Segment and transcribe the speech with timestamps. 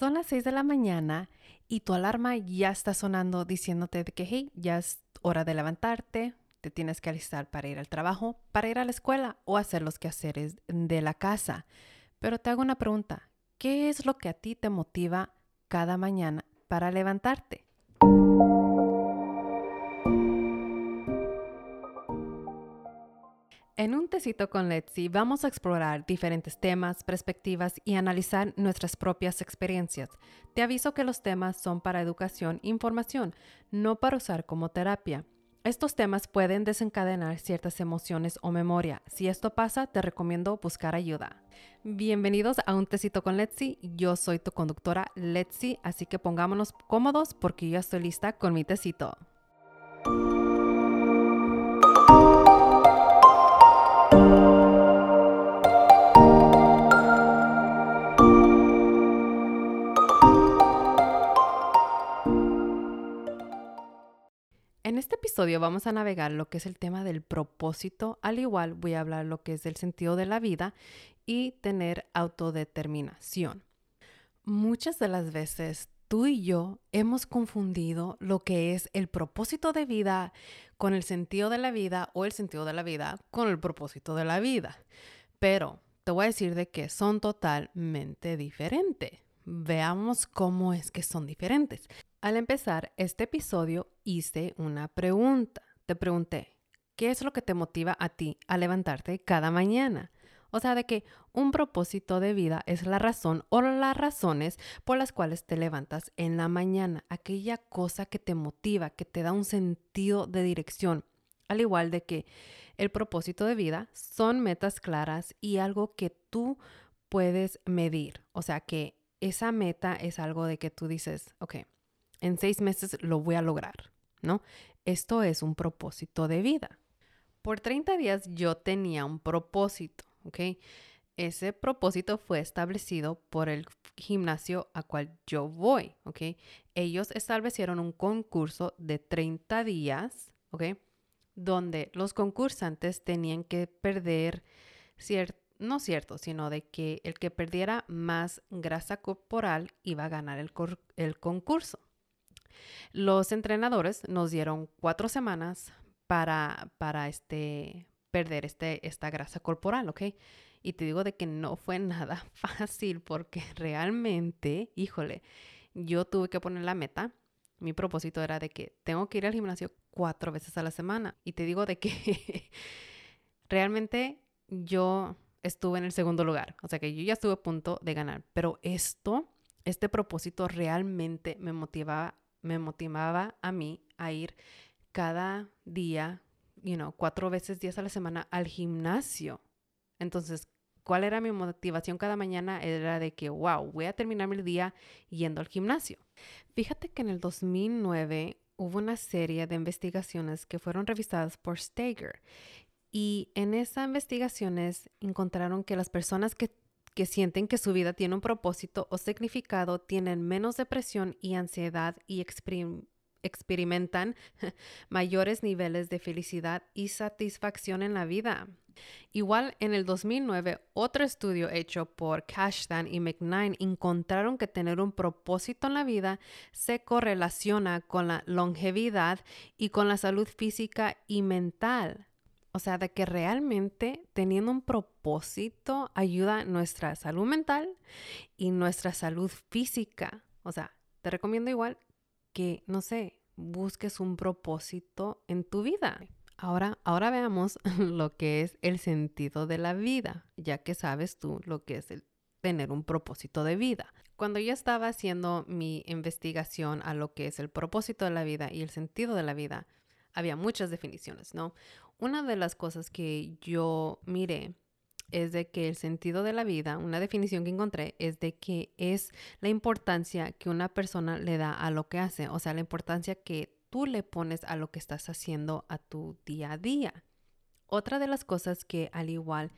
[0.00, 1.28] Son las 6 de la mañana
[1.68, 6.32] y tu alarma ya está sonando diciéndote de que, hey, ya es hora de levantarte,
[6.62, 9.82] te tienes que alistar para ir al trabajo, para ir a la escuela o hacer
[9.82, 11.66] los quehaceres de la casa.
[12.18, 13.28] Pero te hago una pregunta,
[13.58, 15.34] ¿qué es lo que a ti te motiva
[15.68, 17.66] cada mañana para levantarte?
[23.80, 29.40] En un tecito con Letzi vamos a explorar diferentes temas, perspectivas y analizar nuestras propias
[29.40, 30.10] experiencias.
[30.52, 33.34] Te aviso que los temas son para educación e información,
[33.70, 35.24] no para usar como terapia.
[35.64, 39.00] Estos temas pueden desencadenar ciertas emociones o memoria.
[39.06, 41.42] Si esto pasa, te recomiendo buscar ayuda.
[41.82, 43.78] Bienvenidos a Un Tecito con Letzi.
[43.80, 48.62] Yo soy tu conductora Letzi, así que pongámonos cómodos porque ya estoy lista con mi
[48.62, 49.16] tecito.
[65.58, 69.26] Vamos a navegar lo que es el tema del propósito, al igual voy a hablar
[69.26, 70.74] lo que es el sentido de la vida
[71.26, 73.62] y tener autodeterminación.
[74.44, 79.86] Muchas de las veces tú y yo hemos confundido lo que es el propósito de
[79.86, 80.32] vida
[80.76, 84.14] con el sentido de la vida o el sentido de la vida con el propósito
[84.14, 84.78] de la vida.
[85.38, 89.20] Pero te voy a decir de que son totalmente diferentes.
[89.44, 91.88] Veamos cómo es que son diferentes.
[92.22, 95.62] Al empezar este episodio hice una pregunta.
[95.86, 96.58] Te pregunté,
[96.94, 100.12] ¿qué es lo que te motiva a ti a levantarte cada mañana?
[100.50, 104.98] O sea, de que un propósito de vida es la razón o las razones por
[104.98, 109.32] las cuales te levantas en la mañana, aquella cosa que te motiva, que te da
[109.32, 111.06] un sentido de dirección.
[111.48, 112.26] Al igual de que
[112.76, 116.58] el propósito de vida son metas claras y algo que tú
[117.08, 118.20] puedes medir.
[118.32, 121.56] O sea, que esa meta es algo de que tú dices, ok,
[122.20, 124.42] en seis meses lo voy a lograr, ¿no?
[124.84, 126.78] Esto es un propósito de vida.
[127.42, 130.58] Por 30 días yo tenía un propósito, ¿ok?
[131.16, 136.36] Ese propósito fue establecido por el gimnasio a cual yo voy, ¿ok?
[136.74, 140.64] Ellos establecieron un concurso de 30 días, ¿ok?
[141.34, 144.42] Donde los concursantes tenían que perder
[144.96, 150.38] cierto no cierto, sino de que el que perdiera más grasa corporal iba a ganar
[150.38, 150.50] el,
[150.96, 151.78] el concurso.
[152.92, 155.72] Los entrenadores nos dieron cuatro semanas
[156.06, 160.02] para, para este, perder este, esta grasa corporal, ¿ok?
[160.62, 165.22] Y te digo de que no fue nada fácil porque realmente, híjole,
[165.74, 167.14] yo tuve que poner la meta.
[167.58, 171.16] Mi propósito era de que tengo que ir al gimnasio cuatro veces a la semana.
[171.24, 172.50] Y te digo de que
[173.48, 176.56] realmente yo estuve en el segundo lugar.
[176.62, 178.22] O sea que yo ya estuve a punto de ganar.
[178.32, 179.28] Pero esto,
[179.64, 184.34] este propósito realmente me motivaba me motivaba a mí a ir
[184.92, 186.22] cada día,
[186.62, 189.40] you know, cuatro veces, días a la semana al gimnasio.
[189.98, 190.48] Entonces,
[190.82, 192.62] ¿cuál era mi motivación cada mañana?
[192.62, 194.74] Era de que, wow, voy a terminar el día
[195.08, 195.98] yendo al gimnasio.
[196.54, 202.20] Fíjate que en el 2009 hubo una serie de investigaciones que fueron revisadas por Steger.
[202.92, 206.50] Y en esas investigaciones encontraron que las personas que
[207.00, 211.96] que sienten que su vida tiene un propósito o significado tienen menos depresión y ansiedad
[212.06, 212.22] y
[213.22, 214.16] experimentan
[214.90, 218.48] mayores niveles de felicidad y satisfacción en la vida.
[219.12, 224.92] Igual en el 2009, otro estudio hecho por Cashdan y McNine encontraron que tener un
[224.92, 226.20] propósito en la vida
[226.52, 229.20] se correlaciona con la longevidad
[229.56, 232.09] y con la salud física y mental.
[232.52, 237.76] O sea, de que realmente teniendo un propósito ayuda nuestra salud mental
[238.36, 240.24] y nuestra salud física.
[240.42, 241.78] O sea, te recomiendo igual
[242.32, 246.00] que, no sé, busques un propósito en tu vida.
[246.36, 251.40] Ahora, ahora veamos lo que es el sentido de la vida, ya que sabes tú
[251.44, 252.04] lo que es el
[252.40, 253.92] tener un propósito de vida.
[254.16, 258.52] Cuando yo estaba haciendo mi investigación a lo que es el propósito de la vida
[258.52, 259.66] y el sentido de la vida,
[260.12, 261.54] había muchas definiciones, ¿no?
[262.00, 264.54] Una de las cosas que yo miré
[265.12, 268.72] es de que el sentido de la vida, una definición que encontré es de que
[268.78, 272.60] es la importancia que una persona le da a lo que hace, o sea, la
[272.60, 277.04] importancia que tú le pones a lo que estás haciendo a tu día a día.
[277.66, 279.52] Otra de las cosas que al igual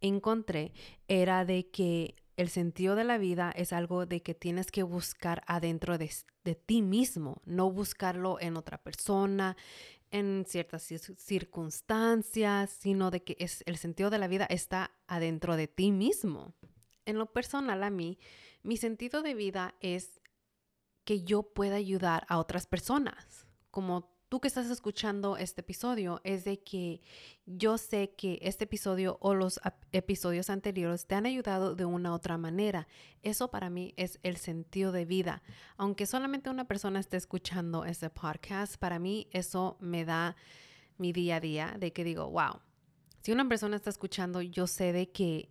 [0.00, 0.72] encontré
[1.08, 5.42] era de que el sentido de la vida es algo de que tienes que buscar
[5.46, 6.10] adentro de,
[6.44, 9.56] de ti mismo, no buscarlo en otra persona,
[10.12, 10.84] en ciertas
[11.16, 16.54] circunstancias, sino de que es, el sentido de la vida está adentro de ti mismo.
[17.06, 18.18] En lo personal, a mí
[18.62, 20.20] Mi sentido de vida es
[21.04, 26.44] que yo pueda ayudar a otras personas, como tú que estás escuchando este episodio es
[26.44, 27.02] de que
[27.44, 29.60] yo sé que este episodio o los
[29.92, 32.88] episodios anteriores te han ayudado de una u otra manera.
[33.22, 35.42] Eso para mí es el sentido de vida.
[35.76, 40.34] Aunque solamente una persona esté escuchando este podcast, para mí eso me da
[40.96, 42.58] mi día a día de que digo, wow,
[43.20, 45.50] si una persona está escuchando, yo sé de que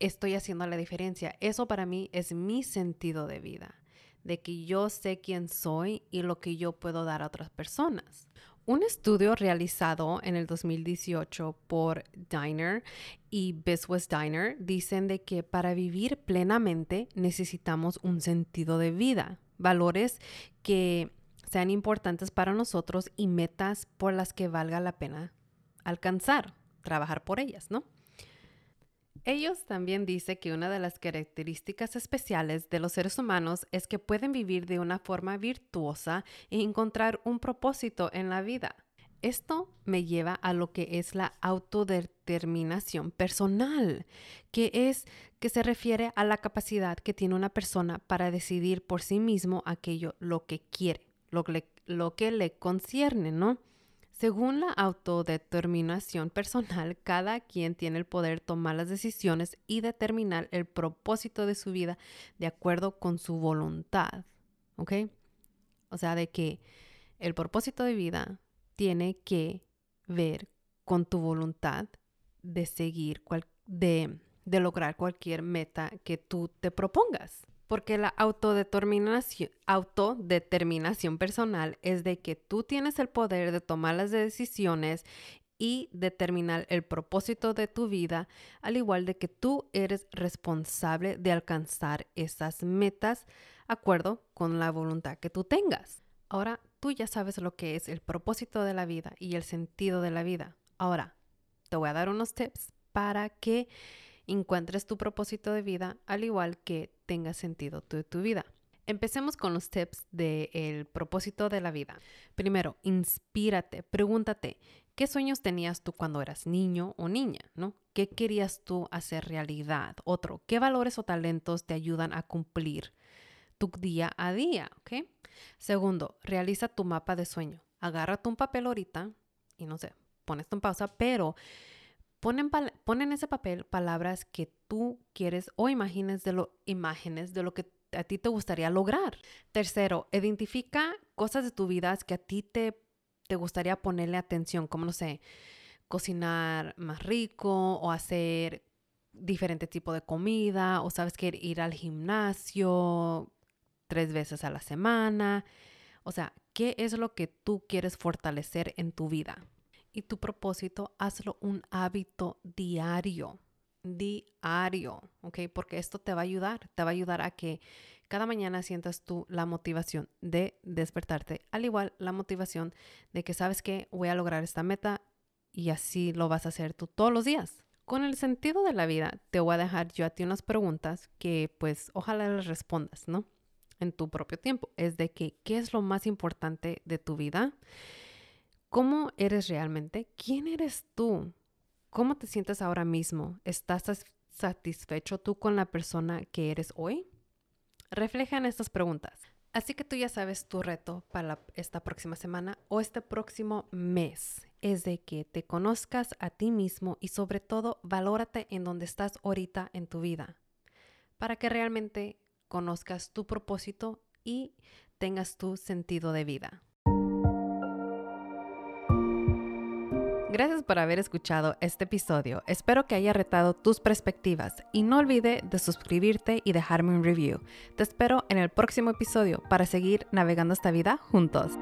[0.00, 1.34] estoy haciendo la diferencia.
[1.40, 3.81] Eso para mí es mi sentido de vida
[4.24, 8.28] de que yo sé quién soy y lo que yo puedo dar a otras personas.
[8.64, 12.84] Un estudio realizado en el 2018 por Diner
[13.28, 20.20] y Business Diner dicen de que para vivir plenamente necesitamos un sentido de vida, valores
[20.62, 21.10] que
[21.50, 25.32] sean importantes para nosotros y metas por las que valga la pena
[25.84, 27.84] alcanzar, trabajar por ellas, ¿no?
[29.24, 34.00] Ellos también dicen que una de las características especiales de los seres humanos es que
[34.00, 38.74] pueden vivir de una forma virtuosa y encontrar un propósito en la vida.
[39.22, 44.06] Esto me lleva a lo que es la autodeterminación personal,
[44.50, 45.06] que es
[45.38, 49.62] que se refiere a la capacidad que tiene una persona para decidir por sí mismo
[49.64, 51.44] aquello lo que quiere, lo,
[51.86, 53.58] lo que le concierne, ¿no?
[54.22, 60.64] Según la autodeterminación personal, cada quien tiene el poder tomar las decisiones y determinar el
[60.64, 61.98] propósito de su vida
[62.38, 64.24] de acuerdo con su voluntad.
[64.76, 64.92] ¿Ok?
[65.88, 66.60] O sea, de que
[67.18, 68.38] el propósito de vida
[68.76, 69.64] tiene que
[70.06, 70.48] ver
[70.84, 71.88] con tu voluntad
[72.44, 73.24] de seguir,
[73.66, 77.44] de, de lograr cualquier meta que tú te propongas.
[77.66, 84.10] Porque la autodeterminación, autodeterminación personal es de que tú tienes el poder de tomar las
[84.10, 85.04] decisiones
[85.58, 88.26] y determinar el propósito de tu vida,
[88.62, 93.26] al igual de que tú eres responsable de alcanzar esas metas
[93.68, 96.02] acuerdo con la voluntad que tú tengas.
[96.28, 100.02] Ahora tú ya sabes lo que es el propósito de la vida y el sentido
[100.02, 100.56] de la vida.
[100.78, 101.14] Ahora
[101.68, 103.68] te voy a dar unos tips para que
[104.26, 108.46] encuentres tu propósito de vida al igual que tenga sentido tu, tu vida.
[108.86, 111.98] Empecemos con los tips del propósito de la vida.
[112.34, 114.58] Primero, inspírate, pregúntate,
[114.94, 117.42] ¿qué sueños tenías tú cuando eras niño o niña?
[117.54, 117.74] ¿no?
[117.92, 119.94] ¿Qué querías tú hacer realidad?
[120.04, 122.94] Otro, ¿qué valores o talentos te ayudan a cumplir
[123.58, 124.70] tu día a día?
[124.78, 125.06] ¿okay?
[125.58, 127.62] Segundo, realiza tu mapa de sueño.
[127.78, 129.10] Agárrate un papel ahorita
[129.58, 129.92] y no sé,
[130.24, 131.36] pones en pausa, pero
[132.22, 137.52] Pon en, ese papel palabras que tú quieres o imagines de lo, imágenes de lo
[137.52, 139.18] que a ti te gustaría lograr.
[139.50, 142.80] Tercero, identifica cosas de tu vida que a ti te,
[143.28, 145.20] te gustaría ponerle atención, como no sé,
[145.88, 148.64] cocinar más rico o hacer
[149.12, 153.30] diferente tipo de comida o sabes que ir al gimnasio
[153.88, 155.44] tres veces a la semana.
[156.02, 159.46] O sea, ¿qué es lo que tú quieres fortalecer en tu vida?
[159.92, 163.38] y tu propósito, hazlo un hábito diario,
[163.82, 165.40] diario, ¿ok?
[165.52, 167.60] Porque esto te va a ayudar, te va a ayudar a que
[168.08, 172.74] cada mañana sientas tú la motivación de despertarte, al igual la motivación
[173.12, 175.00] de que sabes que voy a lograr esta meta
[175.52, 177.62] y así lo vas a hacer tú todos los días.
[177.84, 181.10] Con el sentido de la vida, te voy a dejar yo a ti unas preguntas
[181.18, 183.24] que pues ojalá las respondas, ¿no?
[183.80, 184.70] En tu propio tiempo.
[184.76, 187.52] Es de que, ¿qué es lo más importante de tu vida?
[188.68, 190.08] ¿Cómo eres realmente?
[190.16, 191.32] ¿Quién eres tú?
[191.92, 193.38] ¿Cómo te sientes ahora mismo?
[193.44, 197.06] ¿Estás satisfecho tú con la persona que eres hoy?
[197.90, 199.20] Refleja en estas preguntas.
[199.52, 204.40] Así que tú ya sabes tu reto para esta próxima semana o este próximo mes.
[204.62, 209.18] Es de que te conozcas a ti mismo y sobre todo valórate en donde estás
[209.22, 210.38] ahorita en tu vida.
[211.18, 212.18] Para que realmente
[212.48, 214.54] conozcas tu propósito y
[214.96, 216.62] tengas tu sentido de vida.
[220.32, 222.42] Gracias por haber escuchado este episodio.
[222.46, 227.40] Espero que haya retado tus perspectivas y no olvide de suscribirte y dejarme un review.
[227.76, 231.52] Te espero en el próximo episodio para seguir navegando esta vida juntos.